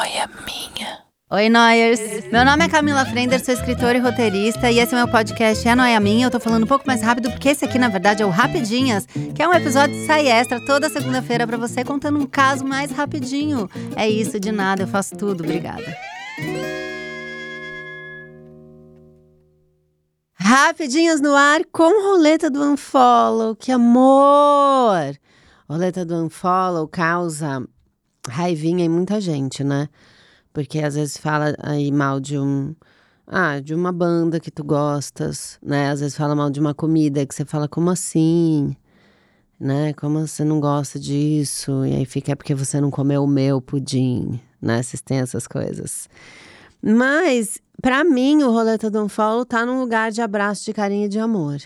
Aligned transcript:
noia 0.00 0.30
minha. 0.46 0.98
Oi, 1.30 1.50
Noyers! 1.50 2.00
Meu 2.32 2.42
nome 2.42 2.64
é 2.64 2.68
Camila 2.70 3.04
Frender, 3.04 3.44
sou 3.44 3.52
escritora 3.52 3.98
e 3.98 4.00
roteirista, 4.00 4.70
e 4.70 4.78
esse 4.78 4.94
é 4.94 4.96
meu 4.96 5.06
podcast 5.06 5.68
É 5.68 5.74
Noia 5.74 6.00
Minha. 6.00 6.26
Eu 6.26 6.30
tô 6.30 6.40
falando 6.40 6.64
um 6.64 6.66
pouco 6.66 6.86
mais 6.86 7.02
rápido, 7.02 7.30
porque 7.30 7.50
esse 7.50 7.66
aqui, 7.66 7.78
na 7.78 7.88
verdade, 7.88 8.22
é 8.22 8.26
o 8.26 8.30
Rapidinhas, 8.30 9.04
que 9.34 9.42
é 9.42 9.46
um 9.46 9.52
episódio 9.52 9.94
de 9.94 10.06
sai 10.06 10.26
extra 10.26 10.58
toda 10.64 10.88
segunda-feira 10.88 11.46
para 11.46 11.58
você, 11.58 11.84
contando 11.84 12.18
um 12.18 12.24
caso 12.24 12.64
mais 12.64 12.90
rapidinho. 12.90 13.68
É 13.94 14.08
isso, 14.08 14.40
de 14.40 14.50
nada, 14.50 14.84
eu 14.84 14.88
faço 14.88 15.14
tudo. 15.16 15.44
Obrigada. 15.44 15.94
Rapidinhas 20.32 21.20
no 21.20 21.34
ar 21.36 21.60
com 21.70 22.10
roleta 22.10 22.50
do 22.50 22.62
Unfollow. 22.62 23.54
Que 23.54 23.70
amor! 23.70 25.14
Roleta 25.68 26.06
do 26.06 26.24
Unfollow 26.24 26.88
causa 26.88 27.62
raivinha 28.28 28.84
em 28.84 28.88
muita 28.88 29.20
gente, 29.20 29.64
né? 29.64 29.88
Porque 30.52 30.80
às 30.80 30.94
vezes 30.94 31.16
fala 31.16 31.54
aí 31.58 31.90
mal 31.92 32.20
de 32.20 32.38
um. 32.38 32.74
Ah, 33.26 33.60
de 33.60 33.74
uma 33.74 33.92
banda 33.92 34.40
que 34.40 34.50
tu 34.50 34.64
gostas, 34.64 35.56
né? 35.62 35.90
Às 35.90 36.00
vezes 36.00 36.16
fala 36.16 36.34
mal 36.34 36.50
de 36.50 36.58
uma 36.58 36.74
comida 36.74 37.24
que 37.24 37.34
você 37.34 37.44
fala, 37.44 37.68
como 37.68 37.88
assim? 37.88 38.76
Né? 39.58 39.92
Como 39.92 40.26
você 40.26 40.42
não 40.42 40.58
gosta 40.58 40.98
disso? 40.98 41.86
E 41.86 41.94
aí 41.94 42.04
fica 42.04 42.32
é 42.32 42.34
porque 42.34 42.54
você 42.54 42.80
não 42.80 42.90
comeu 42.90 43.22
o 43.22 43.28
meu 43.28 43.60
pudim, 43.60 44.40
né? 44.60 44.82
Vocês 44.82 45.00
têm 45.00 45.18
essas 45.18 45.46
coisas. 45.46 46.08
Mas, 46.82 47.58
para 47.80 48.02
mim, 48.02 48.42
o 48.42 48.50
Roleta 48.50 48.90
do 48.90 49.04
Unfollow 49.04 49.44
tá 49.44 49.64
num 49.64 49.80
lugar 49.80 50.10
de 50.10 50.20
abraço, 50.20 50.64
de 50.64 50.72
carinho 50.72 51.06
e 51.06 51.08
de 51.08 51.20
amor, 51.20 51.60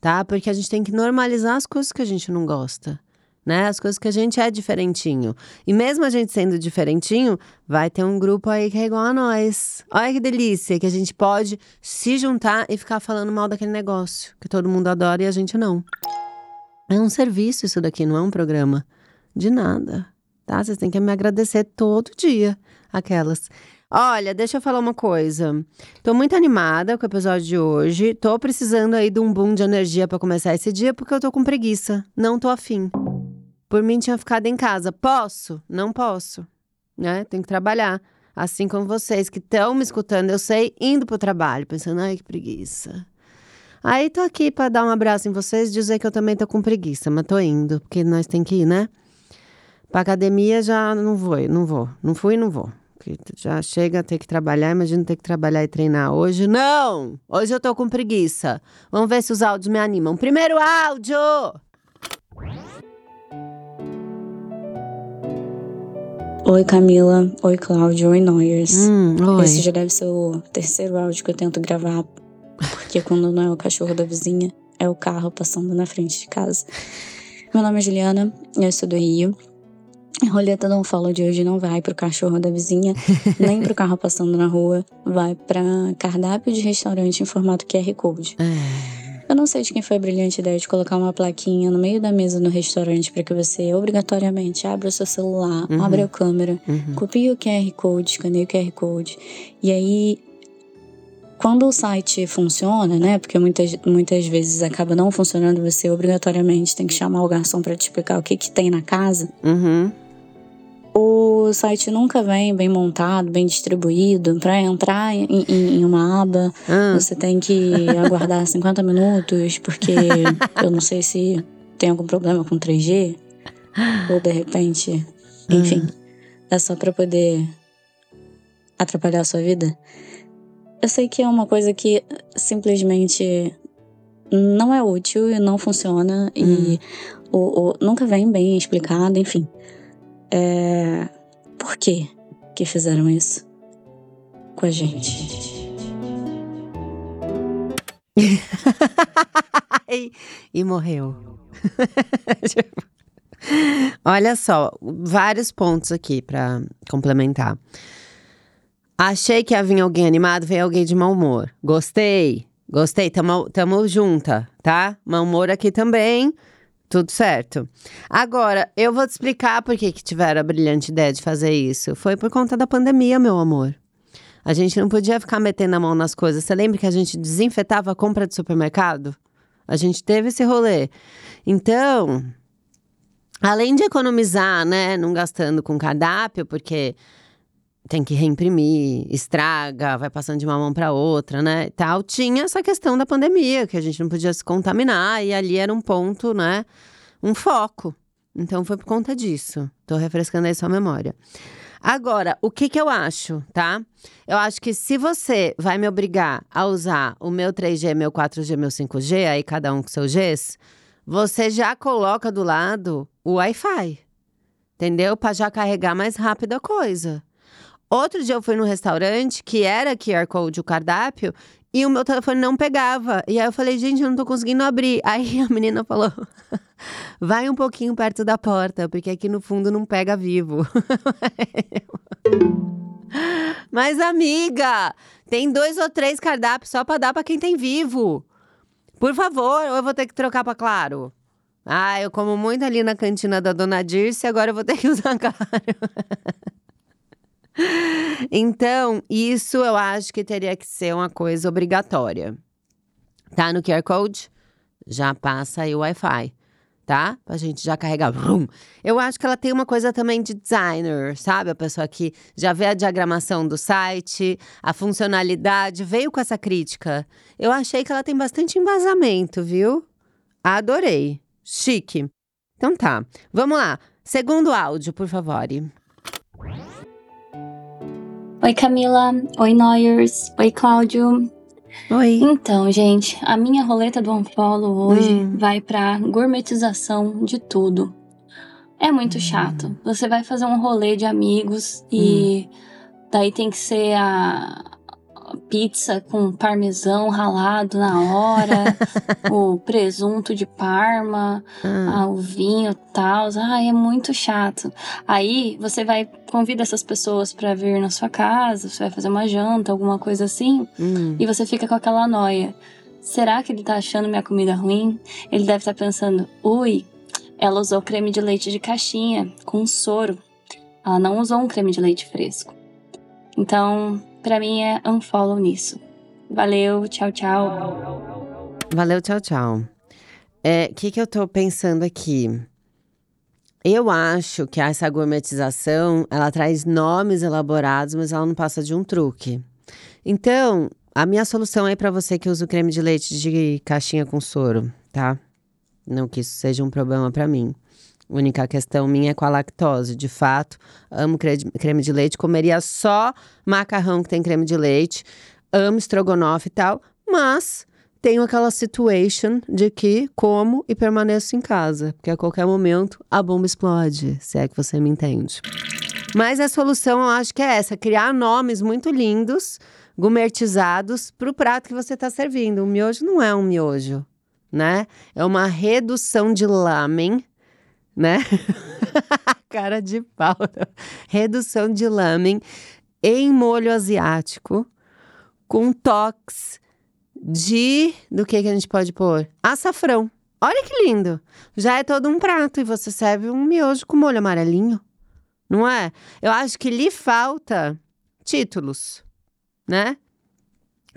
tá? 0.00 0.24
Porque 0.24 0.50
a 0.50 0.52
gente 0.52 0.70
tem 0.70 0.84
que 0.84 0.92
normalizar 0.92 1.56
as 1.56 1.66
coisas 1.66 1.90
que 1.90 2.02
a 2.02 2.06
gente 2.06 2.30
não 2.30 2.46
gosta 2.46 3.00
né? 3.44 3.66
As 3.66 3.80
coisas 3.80 3.98
que 3.98 4.08
a 4.08 4.12
gente 4.12 4.40
é 4.40 4.50
diferentinho. 4.50 5.34
E 5.66 5.72
mesmo 5.72 6.04
a 6.04 6.10
gente 6.10 6.32
sendo 6.32 6.58
diferentinho, 6.58 7.38
vai 7.66 7.90
ter 7.90 8.04
um 8.04 8.18
grupo 8.18 8.48
aí 8.48 8.70
que 8.70 8.78
é 8.78 8.86
igual 8.86 9.04
a 9.04 9.12
nós. 9.12 9.84
Olha 9.92 10.12
que 10.12 10.20
delícia, 10.20 10.78
que 10.78 10.86
a 10.86 10.90
gente 10.90 11.12
pode 11.12 11.58
se 11.80 12.18
juntar 12.18 12.66
e 12.68 12.76
ficar 12.76 13.00
falando 13.00 13.32
mal 13.32 13.48
daquele 13.48 13.72
negócio 13.72 14.34
que 14.40 14.48
todo 14.48 14.68
mundo 14.68 14.88
adora 14.88 15.22
e 15.22 15.26
a 15.26 15.30
gente 15.30 15.58
não. 15.58 15.84
É 16.88 17.00
um 17.00 17.08
serviço 17.08 17.66
isso 17.66 17.80
daqui, 17.80 18.06
não 18.06 18.16
é 18.16 18.22
um 18.22 18.30
programa. 18.30 18.84
De 19.34 19.50
nada, 19.50 20.06
tá? 20.44 20.62
Vocês 20.62 20.76
têm 20.76 20.90
que 20.90 21.00
me 21.00 21.10
agradecer 21.10 21.64
todo 21.64 22.10
dia, 22.16 22.56
aquelas. 22.92 23.48
Olha, 23.90 24.34
deixa 24.34 24.56
eu 24.56 24.60
falar 24.60 24.78
uma 24.78 24.94
coisa. 24.94 25.64
Tô 26.02 26.14
muito 26.14 26.34
animada 26.34 26.96
com 26.96 27.04
o 27.04 27.08
episódio 27.08 27.46
de 27.46 27.58
hoje. 27.58 28.14
Tô 28.14 28.38
precisando 28.38 28.94
aí 28.94 29.10
de 29.10 29.20
um 29.20 29.32
boom 29.32 29.54
de 29.54 29.62
energia 29.62 30.08
para 30.08 30.18
começar 30.18 30.54
esse 30.54 30.72
dia 30.72 30.94
porque 30.94 31.12
eu 31.12 31.20
tô 31.20 31.30
com 31.30 31.44
preguiça. 31.44 32.02
Não 32.16 32.38
tô 32.38 32.48
afim. 32.48 32.90
Por 33.72 33.82
mim 33.82 33.98
tinha 33.98 34.18
ficado 34.18 34.44
em 34.44 34.54
casa. 34.54 34.92
Posso? 34.92 35.62
Não 35.66 35.94
posso. 35.94 36.46
Né? 36.94 37.24
Tenho 37.24 37.42
que 37.42 37.48
trabalhar. 37.48 38.02
Assim 38.36 38.68
como 38.68 38.84
vocês 38.84 39.30
que 39.30 39.38
estão 39.38 39.74
me 39.74 39.82
escutando, 39.82 40.28
eu 40.28 40.38
sei, 40.38 40.74
indo 40.78 41.06
pro 41.06 41.16
trabalho, 41.16 41.66
pensando, 41.66 42.02
ai, 42.02 42.18
que 42.18 42.22
preguiça. 42.22 43.06
Aí 43.82 44.10
tô 44.10 44.20
aqui 44.20 44.50
para 44.50 44.68
dar 44.68 44.84
um 44.84 44.90
abraço 44.90 45.26
em 45.26 45.32
vocês 45.32 45.70
e 45.70 45.72
dizer 45.72 45.98
que 45.98 46.06
eu 46.06 46.10
também 46.10 46.36
tô 46.36 46.46
com 46.46 46.60
preguiça, 46.60 47.10
mas 47.10 47.24
tô 47.24 47.38
indo, 47.38 47.80
porque 47.80 48.04
nós 48.04 48.26
tem 48.26 48.44
que 48.44 48.56
ir, 48.56 48.66
né? 48.66 48.90
Pra 49.90 50.02
academia 50.02 50.60
já 50.60 50.94
não 50.94 51.16
vou, 51.16 51.38
não 51.48 51.64
vou. 51.64 51.88
Não 52.02 52.14
fui 52.14 52.36
não 52.36 52.50
vou. 52.50 52.70
Porque 52.98 53.16
já 53.34 53.62
chega 53.62 54.00
a 54.00 54.02
ter 54.02 54.18
que 54.18 54.26
trabalhar, 54.26 54.72
imagina 54.72 55.02
ter 55.02 55.16
que 55.16 55.22
trabalhar 55.22 55.64
e 55.64 55.68
treinar 55.68 56.12
hoje. 56.12 56.46
Não! 56.46 57.18
Hoje 57.26 57.54
eu 57.54 57.58
tô 57.58 57.74
com 57.74 57.88
preguiça. 57.88 58.60
Vamos 58.90 59.08
ver 59.08 59.22
se 59.22 59.32
os 59.32 59.40
áudios 59.40 59.72
me 59.72 59.78
animam. 59.78 60.14
Primeiro 60.14 60.58
áudio! 60.58 61.16
Oi 66.44 66.64
Camila, 66.64 67.30
oi 67.42 67.56
Cláudio, 67.56 68.10
oi 68.10 68.20
Noyers. 68.20 68.74
Hum, 68.74 69.16
oi. 69.36 69.44
Esse 69.44 69.62
já 69.62 69.70
deve 69.70 69.90
ser 69.90 70.06
o 70.06 70.42
terceiro 70.52 70.98
áudio 70.98 71.24
que 71.24 71.30
eu 71.30 71.34
tento 71.36 71.60
gravar, 71.60 72.02
porque 72.56 73.00
quando 73.00 73.30
não 73.30 73.42
é 73.42 73.50
o 73.50 73.56
cachorro 73.56 73.94
da 73.94 74.04
vizinha, 74.04 74.52
é 74.78 74.88
o 74.88 74.94
carro 74.94 75.30
passando 75.30 75.72
na 75.72 75.86
frente 75.86 76.18
de 76.18 76.26
casa. 76.26 76.66
Meu 77.54 77.62
nome 77.62 77.78
é 77.78 77.80
Juliana, 77.80 78.32
eu 78.56 78.72
sou 78.72 78.88
do 78.88 78.96
Rio. 78.96 79.36
A 80.22 80.30
roleta 80.30 80.68
não 80.68 80.82
fala 80.82 81.12
de 81.12 81.22
hoje 81.22 81.44
não 81.44 81.58
vai 81.58 81.80
pro 81.80 81.94
cachorro 81.94 82.38
da 82.38 82.50
vizinha, 82.50 82.92
nem 83.38 83.62
pro 83.62 83.74
carro 83.74 83.96
passando 83.96 84.36
na 84.36 84.46
rua, 84.46 84.84
vai 85.04 85.34
pra 85.34 85.62
cardápio 85.98 86.52
de 86.52 86.60
restaurante 86.60 87.22
em 87.22 87.26
formato 87.26 87.66
QR 87.66 87.94
Code. 87.94 88.36
Eu 89.32 89.36
não 89.36 89.46
sei 89.46 89.62
de 89.62 89.72
quem 89.72 89.80
foi 89.80 89.96
a 89.96 89.98
brilhante 89.98 90.42
ideia 90.42 90.58
de 90.58 90.68
colocar 90.68 90.94
uma 90.98 91.10
plaquinha 91.10 91.70
no 91.70 91.78
meio 91.78 91.98
da 91.98 92.12
mesa 92.12 92.38
no 92.38 92.50
restaurante 92.50 93.10
para 93.10 93.22
que 93.22 93.32
você 93.32 93.72
obrigatoriamente 93.72 94.66
abra 94.66 94.90
o 94.90 94.92
seu 94.92 95.06
celular, 95.06 95.66
Uhum. 95.70 95.82
abra 95.82 96.04
a 96.04 96.08
câmera, 96.08 96.60
Uhum. 96.68 96.94
copie 96.94 97.30
o 97.30 97.36
QR 97.38 97.72
Code, 97.74 98.10
escaneie 98.10 98.44
o 98.44 98.46
QR 98.46 98.70
Code. 98.72 99.18
E 99.62 99.72
aí, 99.72 100.18
quando 101.38 101.66
o 101.66 101.72
site 101.72 102.26
funciona, 102.26 102.98
né? 102.98 103.18
Porque 103.18 103.38
muitas, 103.38 103.74
muitas 103.86 104.26
vezes 104.26 104.62
acaba 104.62 104.94
não 104.94 105.10
funcionando, 105.10 105.62
você 105.62 105.88
obrigatoriamente 105.88 106.76
tem 106.76 106.86
que 106.86 106.92
chamar 106.92 107.24
o 107.24 107.28
garçom 107.28 107.62
para 107.62 107.74
te 107.74 107.84
explicar 107.88 108.18
o 108.18 108.22
que, 108.22 108.36
que 108.36 108.50
tem 108.50 108.68
na 108.70 108.82
casa. 108.82 109.30
Uhum. 109.42 109.90
O 110.94 111.52
site 111.54 111.90
nunca 111.90 112.22
vem 112.22 112.54
bem 112.54 112.68
montado, 112.68 113.30
bem 113.30 113.46
distribuído. 113.46 114.38
Para 114.38 114.60
entrar 114.60 115.14
em, 115.14 115.26
em- 115.48 115.76
em 115.78 115.84
uma 115.84 116.22
aba, 116.22 116.52
Ah, 116.68 116.94
você 116.98 117.14
tem 117.14 117.40
que 117.40 117.72
aguardar 118.04 118.46
50 118.46 118.82
minutos, 118.82 119.58
porque 119.58 119.92
eu 120.62 120.70
não 120.70 120.80
sei 120.80 121.02
se 121.02 121.42
tem 121.78 121.90
algum 121.90 122.06
problema 122.06 122.44
com 122.44 122.58
3G. 122.58 123.16
Ou 124.10 124.20
de 124.20 124.30
repente. 124.30 125.06
Enfim. 125.50 125.86
É 126.50 126.58
só 126.58 126.76
pra 126.76 126.92
poder 126.92 127.46
atrapalhar 128.78 129.20
a 129.20 129.24
sua 129.24 129.40
vida. 129.40 129.76
Eu 130.82 130.88
sei 130.88 131.08
que 131.08 131.22
é 131.22 131.28
uma 131.28 131.46
coisa 131.46 131.72
que 131.72 132.02
simplesmente 132.36 133.54
não 134.30 134.74
é 134.74 134.82
útil 134.82 135.30
e 135.30 135.38
não 135.38 135.56
funciona. 135.56 136.30
E 136.36 136.78
o, 137.30 137.70
o- 137.70 137.74
nunca 137.80 138.04
vem 138.06 138.30
bem 138.30 138.58
explicado, 138.58 139.18
enfim. 139.18 139.46
É. 140.32 141.08
Por 141.58 141.76
que 141.76 142.10
que 142.56 142.64
fizeram 142.64 143.10
isso 143.10 143.46
com 144.56 144.64
a 144.64 144.70
gente? 144.70 145.30
e, 150.54 150.64
morreu. 150.64 151.38
Olha 154.04 154.34
só, 154.34 154.72
vários 154.80 155.52
pontos 155.52 155.92
aqui 155.92 156.22
pra 156.22 156.62
complementar. 156.88 157.58
Achei 158.96 159.44
que 159.44 159.52
ia 159.52 159.62
vir 159.62 159.80
alguém 159.80 160.06
animado, 160.06 160.46
veio 160.46 160.64
alguém 160.64 160.84
de 160.84 160.94
mau 160.94 161.12
humor. 161.12 161.52
Gostei, 161.62 162.46
gostei, 162.70 163.10
tamo, 163.10 163.50
tamo 163.50 163.86
junta, 163.86 164.48
tá? 164.62 164.96
Mau 165.04 165.24
humor 165.24 165.50
aqui 165.50 165.70
também, 165.70 166.32
tudo 166.92 167.10
certo. 167.10 167.66
Agora, 168.10 168.70
eu 168.76 168.92
vou 168.92 169.06
te 169.06 169.12
explicar 169.12 169.62
por 169.62 169.74
que, 169.78 169.90
que 169.90 170.04
tiveram 170.04 170.42
a 170.42 170.44
brilhante 170.44 170.92
ideia 170.92 171.10
de 171.10 171.22
fazer 171.22 171.50
isso. 171.50 171.96
Foi 171.96 172.18
por 172.18 172.28
conta 172.28 172.54
da 172.54 172.66
pandemia, 172.66 173.18
meu 173.18 173.38
amor. 173.38 173.74
A 174.44 174.52
gente 174.52 174.78
não 174.78 174.90
podia 174.90 175.18
ficar 175.18 175.40
metendo 175.40 175.74
a 175.74 175.80
mão 175.80 175.94
nas 175.94 176.14
coisas. 176.14 176.44
Você 176.44 176.54
lembra 176.54 176.76
que 176.76 176.86
a 176.86 176.90
gente 176.90 177.16
desinfetava 177.16 177.92
a 177.92 177.94
compra 177.94 178.26
de 178.26 178.34
supermercado? 178.34 179.16
A 179.66 179.74
gente 179.74 180.04
teve 180.04 180.28
esse 180.28 180.44
rolê. 180.44 180.90
Então, 181.46 182.22
além 183.40 183.74
de 183.74 183.84
economizar, 183.84 184.66
né, 184.66 184.98
não 184.98 185.14
gastando 185.14 185.62
com 185.62 185.78
cardápio, 185.78 186.44
porque 186.44 186.94
tem 187.88 188.04
que 188.04 188.14
reimprimir, 188.14 189.06
estraga, 189.10 189.96
vai 189.96 190.08
passando 190.08 190.38
de 190.38 190.46
uma 190.46 190.58
mão 190.58 190.72
para 190.72 190.92
outra, 190.92 191.42
né, 191.42 191.70
tal, 191.70 192.02
tinha 192.02 192.44
essa 192.44 192.62
questão 192.62 192.96
da 192.96 193.04
pandemia, 193.04 193.66
que 193.66 193.76
a 193.76 193.80
gente 193.80 194.00
não 194.00 194.08
podia 194.08 194.32
se 194.32 194.44
contaminar, 194.44 195.24
e 195.24 195.32
ali 195.34 195.56
era 195.56 195.72
um 195.72 195.80
ponto, 195.80 196.32
né, 196.32 196.64
um 197.22 197.34
foco. 197.34 197.94
Então 198.34 198.64
foi 198.64 198.76
por 198.76 198.86
conta 198.86 199.14
disso. 199.14 199.70
Tô 199.86 199.96
refrescando 199.96 200.46
aí 200.46 200.54
sua 200.54 200.68
memória. 200.68 201.14
Agora, 201.82 202.38
o 202.40 202.50
que 202.50 202.68
que 202.68 202.80
eu 202.80 202.88
acho, 202.88 203.42
tá? 203.52 203.82
Eu 204.26 204.38
acho 204.38 204.60
que 204.60 204.72
se 204.72 204.96
você 204.96 205.54
vai 205.58 205.76
me 205.76 205.88
obrigar 205.88 206.44
a 206.48 206.64
usar 206.64 207.16
o 207.18 207.28
meu 207.28 207.52
3G, 207.52 207.94
meu 207.94 208.12
4G, 208.12 208.56
meu 208.56 208.70
5G, 208.70 209.28
aí 209.28 209.42
cada 209.42 209.74
um 209.74 209.82
com 209.82 209.88
seus 209.88 210.14
Gs, 210.14 210.56
você 211.04 211.50
já 211.50 211.74
coloca 211.74 212.30
do 212.30 212.44
lado 212.44 213.08
o 213.24 213.34
Wi-Fi. 213.34 213.98
Entendeu? 214.76 215.16
Para 215.16 215.32
já 215.32 215.50
carregar 215.50 215.94
mais 215.94 216.14
rápido 216.14 216.54
a 216.54 216.60
coisa. 216.60 217.22
Outro 217.92 218.24
dia 218.24 218.36
eu 218.36 218.40
fui 218.40 218.56
num 218.56 218.64
restaurante 218.64 219.44
que 219.44 219.64
era 219.64 219.94
QR 219.94 220.26
Code 220.26 220.58
o 220.58 220.64
cardápio 220.64 221.34
e 221.74 221.84
o 221.84 221.90
meu 221.90 222.02
telefone 222.02 222.40
não 222.40 222.56
pegava. 222.56 223.22
E 223.28 223.38
aí 223.38 223.44
eu 223.44 223.52
falei, 223.52 223.76
gente, 223.76 224.00
eu 224.00 224.08
não 224.08 224.16
tô 224.16 224.24
conseguindo 224.24 224.62
abrir. 224.62 224.98
Aí 225.04 225.40
a 225.40 225.48
menina 225.52 225.84
falou: 225.84 226.10
vai 227.20 227.50
um 227.50 227.54
pouquinho 227.54 227.94
perto 227.94 228.24
da 228.24 228.38
porta, 228.38 228.88
porque 228.88 229.10
aqui 229.10 229.28
no 229.28 229.42
fundo 229.42 229.70
não 229.70 229.84
pega 229.84 230.16
vivo. 230.16 230.66
Mas, 233.70 234.00
amiga, 234.00 234.94
tem 235.28 235.52
dois 235.52 235.76
ou 235.76 235.90
três 235.90 236.18
cardápios 236.18 236.70
só 236.70 236.82
pra 236.84 236.96
dar 236.96 237.12
pra 237.12 237.22
quem 237.22 237.38
tem 237.38 237.58
vivo. 237.58 238.24
Por 238.98 239.14
favor, 239.14 239.68
ou 239.68 239.76
eu 239.76 239.82
vou 239.82 239.92
ter 239.92 240.06
que 240.06 240.14
trocar 240.14 240.42
pra 240.42 240.54
Claro? 240.54 241.12
Ah, 241.66 242.00
eu 242.00 242.10
como 242.10 242.38
muito 242.38 242.64
ali 242.64 242.82
na 242.82 242.96
cantina 242.96 243.38
da 243.38 243.52
Dona 243.52 243.84
Dirce, 243.84 244.26
agora 244.26 244.50
eu 244.50 244.54
vou 244.54 244.64
ter 244.64 244.78
que 244.78 244.88
usar 244.88 245.18
Claro. 245.18 245.36
Então, 248.30 249.02
isso 249.10 249.58
eu 249.58 249.76
acho 249.76 250.12
que 250.12 250.22
teria 250.22 250.56
que 250.56 250.66
ser 250.66 250.94
uma 250.94 251.10
coisa 251.10 251.48
obrigatória. 251.48 252.36
Tá 253.34 253.52
no 253.52 253.62
QR 253.62 253.82
Code? 253.82 254.30
Já 254.86 255.14
passa 255.14 255.62
aí 255.62 255.74
o 255.74 255.80
Wi-Fi 255.80 256.32
tá? 256.84 257.16
Pra 257.24 257.36
gente 257.36 257.62
já 257.62 257.76
carregar. 257.76 258.12
Eu 258.82 258.98
acho 258.98 259.18
que 259.18 259.26
ela 259.26 259.36
tem 259.36 259.52
uma 259.52 259.64
coisa 259.64 259.92
também 259.92 260.22
de 260.22 260.34
designer, 260.34 261.16
sabe? 261.16 261.50
A 261.50 261.54
pessoa 261.54 261.86
que 261.88 262.12
já 262.36 262.52
vê 262.52 262.66
a 262.66 262.74
diagramação 262.74 263.46
do 263.46 263.56
site, 263.56 264.38
a 264.62 264.72
funcionalidade, 264.72 265.84
veio 265.84 266.10
com 266.10 266.20
essa 266.20 266.36
crítica. 266.36 267.06
Eu 267.38 267.50
achei 267.50 267.84
que 267.84 267.92
ela 267.92 268.04
tem 268.04 268.16
bastante 268.16 268.58
embasamento, 268.58 269.42
viu? 269.42 269.86
Adorei. 270.42 271.20
Chique. 271.44 272.08
Então 272.56 272.76
tá, 272.76 273.04
vamos 273.32 273.56
lá. 273.56 273.78
Segundo 274.04 274.52
áudio, 274.52 274.92
por 274.92 275.08
favor. 275.08 275.48
Oi, 278.44 278.54
Camila. 278.54 279.12
Oi, 279.38 279.54
Noyers. 279.54 280.32
Oi, 280.36 280.50
Cláudio. 280.50 281.30
Oi. 281.88 282.18
Então, 282.20 282.72
gente, 282.72 283.16
a 283.22 283.36
minha 283.36 283.62
roleta 283.62 284.02
do 284.02 284.10
Unfollow 284.10 284.88
hoje 284.88 285.14
hum. 285.14 285.38
vai 285.38 285.60
pra 285.60 285.96
gourmetização 286.00 287.24
de 287.24 287.38
tudo. 287.38 287.94
É 288.80 288.90
muito 288.90 289.16
hum. 289.18 289.20
chato. 289.20 289.76
Você 289.84 290.08
vai 290.08 290.24
fazer 290.24 290.44
um 290.44 290.60
rolê 290.60 290.96
de 290.96 291.06
amigos 291.06 291.84
e 291.88 292.48
hum. 292.50 292.56
daí 293.12 293.30
tem 293.30 293.48
que 293.48 293.56
ser 293.56 293.94
a, 293.94 294.71
pizza 295.52 296.00
com 296.00 296.32
parmesão 296.32 297.10
ralado 297.10 297.76
na 297.76 298.00
hora, 298.00 298.74
o 299.30 299.58
presunto 299.58 300.34
de 300.34 300.46
parma, 300.46 301.44
ah. 301.62 302.06
o 302.06 302.16
vinho 302.16 302.74
tal. 302.74 303.28
Ai, 303.36 303.68
é 303.68 303.72
muito 303.72 304.14
chato. 304.14 304.72
Aí 305.06 305.58
você 305.60 305.84
vai 305.84 306.08
convida 306.30 306.62
essas 306.62 306.82
pessoas 306.82 307.34
para 307.34 307.54
vir 307.54 307.78
na 307.78 307.90
sua 307.90 308.08
casa, 308.08 308.70
você 308.70 308.84
vai 308.84 308.90
fazer 308.90 309.10
uma 309.10 309.28
janta, 309.28 309.70
alguma 309.70 309.98
coisa 309.98 310.24
assim, 310.24 310.66
hum. 310.80 311.16
e 311.18 311.26
você 311.26 311.44
fica 311.44 311.68
com 311.68 311.74
aquela 311.74 312.08
noia. 312.08 312.54
Será 313.02 313.42
que 313.42 313.52
ele 313.52 313.62
tá 313.62 313.74
achando 313.74 314.08
minha 314.08 314.22
comida 314.22 314.54
ruim? 314.54 314.98
Ele 315.30 315.44
deve 315.44 315.58
estar 315.58 315.74
tá 315.74 315.84
pensando, 315.84 316.26
ui, 316.42 316.86
ela 317.36 317.60
usou 317.60 317.82
creme 317.82 318.10
de 318.10 318.22
leite 318.22 318.50
de 318.50 318.58
caixinha 318.58 319.30
com 319.44 319.66
soro. 319.66 320.16
Ela 320.82 320.98
não 320.98 321.18
usou 321.18 321.40
um 321.40 321.46
creme 321.46 321.72
de 321.72 321.80
leite 321.80 322.06
fresco. 322.06 322.54
Então, 323.36 324.00
para 324.22 324.38
mim 324.38 324.62
é 324.62 324.80
unfollow 324.86 325.38
nisso. 325.38 325.80
Valeu, 326.30 326.88
tchau, 326.88 327.12
tchau. 327.12 328.56
Valeu, 328.74 329.02
tchau, 329.02 329.20
tchau. 329.20 329.56
O 329.58 329.66
é, 330.42 330.68
que, 330.68 330.90
que 330.90 331.00
eu 331.00 331.06
tô 331.06 331.28
pensando 331.28 331.82
aqui? 331.82 332.40
Eu 333.64 333.90
acho 333.90 334.46
que 334.46 334.60
essa 334.60 334.88
gourmetização, 334.88 336.06
ela 336.10 336.32
traz 336.32 336.64
nomes 336.64 337.22
elaborados, 337.22 337.94
mas 337.94 338.12
ela 338.12 338.26
não 338.26 338.34
passa 338.34 338.62
de 338.62 338.74
um 338.74 338.82
truque. 338.82 339.40
Então, 340.04 340.68
a 340.94 341.06
minha 341.06 341.24
solução 341.24 341.68
é 341.68 341.76
para 341.76 341.90
você 341.90 342.18
que 342.18 342.28
usa 342.28 342.44
o 342.44 342.48
creme 342.48 342.72
de 342.72 342.82
leite 342.82 343.16
de 343.18 343.60
caixinha 343.64 344.04
com 344.04 344.20
soro, 344.20 344.72
tá? 344.90 345.18
Não 345.86 346.08
que 346.08 346.20
isso 346.20 346.34
seja 346.34 346.64
um 346.64 346.70
problema 346.70 347.10
para 347.10 347.28
mim. 347.28 347.54
Única 348.12 348.46
questão 348.46 348.86
minha 348.86 349.12
é 349.12 349.14
com 349.14 349.24
a 349.24 349.30
lactose. 349.30 349.96
De 349.96 350.06
fato, 350.06 350.58
amo 350.90 351.16
creme 351.16 351.82
de 351.82 351.92
leite, 351.92 352.18
comeria 352.18 352.60
só 352.60 353.14
macarrão 353.44 354.02
que 354.02 354.08
tem 354.10 354.22
creme 354.22 354.44
de 354.44 354.54
leite, 354.54 355.02
amo 355.50 355.78
estrogonofe 355.78 356.48
e 356.48 356.50
tal, 356.50 356.82
mas 357.08 357.66
tenho 358.02 358.22
aquela 358.22 358.50
situation 358.50 359.40
de 359.48 359.70
que 359.70 360.10
como 360.14 360.62
e 360.68 360.74
permaneço 360.74 361.34
em 361.34 361.40
casa, 361.40 361.94
porque 361.94 362.10
a 362.10 362.16
qualquer 362.16 362.44
momento 362.44 363.02
a 363.10 363.22
bomba 363.22 363.46
explode, 363.46 364.18
se 364.20 364.36
é 364.36 364.46
que 364.46 364.56
você 364.56 364.78
me 364.78 364.90
entende. 364.90 365.40
Mas 366.14 366.38
a 366.38 366.50
solução 366.50 367.00
eu 367.00 367.08
acho 367.08 367.32
que 367.32 367.40
é 367.40 367.56
essa: 367.56 367.78
criar 367.78 368.12
nomes 368.12 368.60
muito 368.60 368.90
lindos, 368.90 369.58
gumertizados, 369.98 371.10
para 371.10 371.30
o 371.30 371.34
prato 371.34 371.68
que 371.68 371.74
você 371.74 371.94
está 371.94 372.10
servindo. 372.10 372.62
O 372.62 372.66
miojo 372.66 373.06
não 373.06 373.22
é 373.22 373.34
um 373.34 373.42
miojo, 373.42 374.04
né? 374.50 374.86
É 375.14 375.24
uma 375.24 375.46
redução 375.46 376.34
de 376.34 376.44
lamen 376.44 377.24
né? 377.96 378.18
Cara 379.48 379.80
de 379.80 380.02
pau. 380.02 380.36
Redução 381.08 381.72
de 381.72 381.88
lamen 381.88 382.40
em 383.02 383.30
molho 383.30 383.72
asiático 383.72 384.66
com 385.46 385.72
toques 385.72 386.60
de. 387.14 387.94
Do 388.10 388.24
que, 388.24 388.42
que 388.42 388.48
a 388.48 388.54
gente 388.54 388.68
pode 388.68 388.92
pôr? 388.92 389.28
Açafrão. 389.42 390.10
Olha 390.40 390.64
que 390.64 390.84
lindo! 390.84 391.20
Já 391.56 391.78
é 391.78 391.84
todo 391.84 392.08
um 392.08 392.18
prato 392.18 392.60
e 392.60 392.64
você 392.64 392.90
serve 392.90 393.30
um 393.30 393.44
miojo 393.44 393.86
com 393.86 393.96
molho 393.96 394.18
amarelinho. 394.18 394.80
Não 395.48 395.68
é? 395.68 395.92
Eu 396.20 396.32
acho 396.32 396.58
que 396.58 396.70
lhe 396.70 396.90
falta 396.90 397.78
títulos, 398.24 399.04
né? 399.68 399.96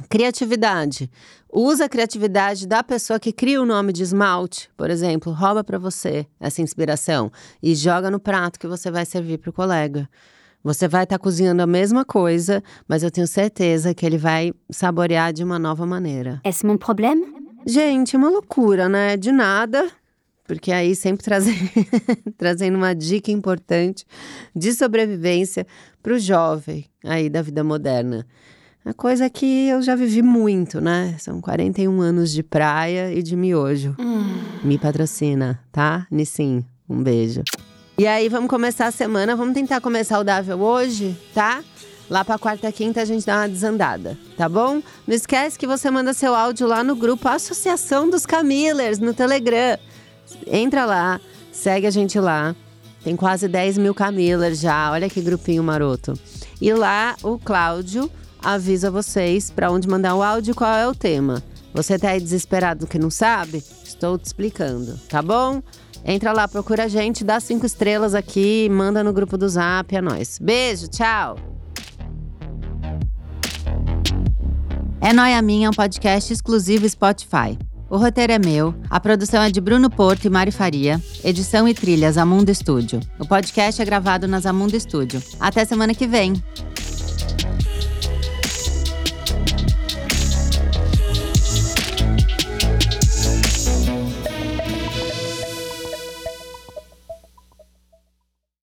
Criatividade. 0.10 1.10
Usa 1.52 1.86
a 1.86 1.90
criatividade 1.90 2.68
da 2.68 2.84
pessoa 2.84 3.20
que 3.20 3.32
cria 3.32 3.62
o 3.62 3.66
nome 3.66 3.94
de 3.94 4.04
esmalte, 4.04 4.70
por 4.76 4.90
exemplo, 4.90 5.32
rouba 5.32 5.64
para 5.64 5.78
você 5.78 6.28
essa 6.40 6.62
inspiração 6.62 7.32
e 7.64 7.74
joga 7.74 8.12
no 8.12 8.20
prato 8.20 8.60
que 8.60 8.68
você 8.68 8.92
vai 8.92 9.06
servir 9.06 9.38
para 9.38 9.50
o 9.50 9.54
colega. 9.54 10.10
Você 10.64 10.88
vai 10.88 11.04
estar 11.04 11.18
tá 11.18 11.24
cozinhando 11.24 11.62
a 11.62 11.68
mesma 11.68 12.04
coisa, 12.04 12.62
mas 12.88 13.04
eu 13.04 13.12
tenho 13.12 13.28
certeza 13.28 13.94
que 13.94 14.06
ele 14.06 14.18
vai 14.18 14.52
saborear 14.70 15.32
de 15.32 15.44
uma 15.44 15.60
nova 15.60 15.86
maneira. 15.86 16.42
Est-ce 16.44 16.66
mon 16.66 16.78
problème? 16.78 17.24
Gente, 17.66 18.16
é 18.16 18.20
uma 18.20 18.30
loucura, 18.30 18.90
né? 18.90 19.16
De 19.16 19.32
nada. 19.32 19.90
Porque 20.44 20.72
aí 20.72 20.96
sempre 20.96 21.24
trazendo, 21.24 21.70
trazendo 22.38 22.78
uma 22.78 22.94
dica 22.94 23.32
importante 23.32 24.06
de 24.56 24.74
sobrevivência 24.74 25.66
para 26.02 26.14
o 26.14 26.20
jovem 26.20 26.86
aí 27.04 27.30
da 27.30 27.42
vida 27.42 27.64
moderna. 27.64 28.26
A 28.86 28.94
coisa 28.94 29.28
que 29.32 29.68
eu 29.68 29.82
já 29.82 29.96
vivi 29.96 30.22
muito, 30.22 30.80
né? 30.80 31.16
São 31.18 31.42
41 31.42 32.02
anos 32.02 32.32
de 32.32 32.44
praia 32.44 33.12
e 33.12 33.24
de 33.24 33.36
miojo. 33.36 33.96
Hum. 33.98 34.24
Me 34.64 34.78
patrocina, 34.78 35.60
tá? 35.72 36.06
Nissim, 36.12 36.64
um 36.88 37.02
beijo. 37.02 37.42
E 37.98 38.06
aí, 38.06 38.30
vamos 38.30 38.48
começar 38.48 38.86
a 38.86 38.92
semana. 38.92 39.36
Vamos 39.36 39.56
tentar 39.56 39.82
comer 39.82 40.04
saudável 40.04 40.62
hoje, 40.62 41.18
tá? 41.34 41.64
Lá 42.08 42.24
pra 42.24 42.38
quarta, 42.38 42.72
quinta 42.72 43.02
a 43.02 43.06
gente 43.06 43.26
dá 43.26 43.38
uma 43.38 43.50
desandada, 43.50 44.16
tá 44.38 44.48
bom? 44.48 44.84
Não 45.08 45.16
esquece 45.16 45.58
que 45.58 45.66
você 45.66 45.90
manda 45.90 46.14
seu 46.14 46.36
áudio 46.36 46.68
lá 46.68 46.84
no 46.84 46.96
grupo 46.96 47.28
Associação 47.28 48.08
dos 48.08 48.24
Camillers 48.24 49.00
no 49.00 49.16
Telegram. 49.16 49.80
Entra 50.46 50.86
lá, 50.86 51.20
segue 51.52 51.88
a 51.88 51.92
gente 51.92 52.20
lá. 52.20 52.56
Tem 53.04 53.16
quase 53.16 53.48
10 53.48 53.80
mil 53.80 53.96
Camillers 53.96 54.60
já. 54.60 54.92
Olha 54.92 55.10
que 55.10 55.22
grupinho 55.22 55.64
maroto. 55.64 56.14
E 56.62 56.72
lá 56.72 57.16
o 57.24 57.40
Cláudio 57.40 58.12
avisa 58.46 58.92
vocês 58.92 59.50
para 59.50 59.72
onde 59.72 59.88
mandar 59.88 60.16
o 60.16 60.22
áudio 60.22 60.52
e 60.52 60.56
qual 60.56 60.74
é 60.74 60.88
o 60.88 60.94
tema. 60.94 61.44
Você 61.74 62.00
tá 62.00 62.12
aí 62.12 62.22
desesperado 62.22 62.88
que 62.88 63.00
não 63.00 63.10
sabe? 63.10 63.64
Estou 63.84 64.18
te 64.18 64.26
explicando, 64.26 64.98
tá 65.10 65.22
bom? 65.22 65.62
Entra 66.06 66.32
lá, 66.32 66.48
procura 66.48 66.84
a 66.84 66.88
gente, 66.88 67.24
dá 67.24 67.40
cinco 67.40 67.66
estrelas 67.66 68.14
aqui, 68.14 68.70
manda 68.70 69.04
no 69.04 69.12
grupo 69.12 69.38
do 69.38 69.50
Zap, 69.50 69.94
é 69.94 70.02
nóis. 70.02 70.38
Beijo, 70.40 70.88
tchau! 70.88 71.38
É 75.02 75.12
Noia 75.12 75.42
Minha 75.42 75.68
é 75.68 75.70
um 75.70 75.74
podcast 75.74 76.32
exclusivo 76.32 76.88
Spotify. 76.88 77.58
O 77.90 77.98
roteiro 77.98 78.34
é 78.34 78.40
meu, 78.40 78.74
a 78.90 79.00
produção 79.00 79.42
é 79.44 79.52
de 79.52 79.62
Bruno 79.62 79.90
Porto 79.90 80.26
e 80.26 80.30
Mari 80.30 80.52
Faria, 80.52 81.02
edição 81.24 81.68
e 81.68 81.74
trilhas 81.74 82.18
Amundo 82.18 82.50
Estúdio. 82.52 83.00
O 83.20 83.28
podcast 83.28 83.82
é 83.82 83.86
gravado 83.86 84.28
nas 84.28 84.46
Amundo 84.46 84.76
Estúdio. 84.76 85.22
Até 85.40 85.66
semana 85.66 85.94
que 85.94 86.08
vem! 86.08 86.34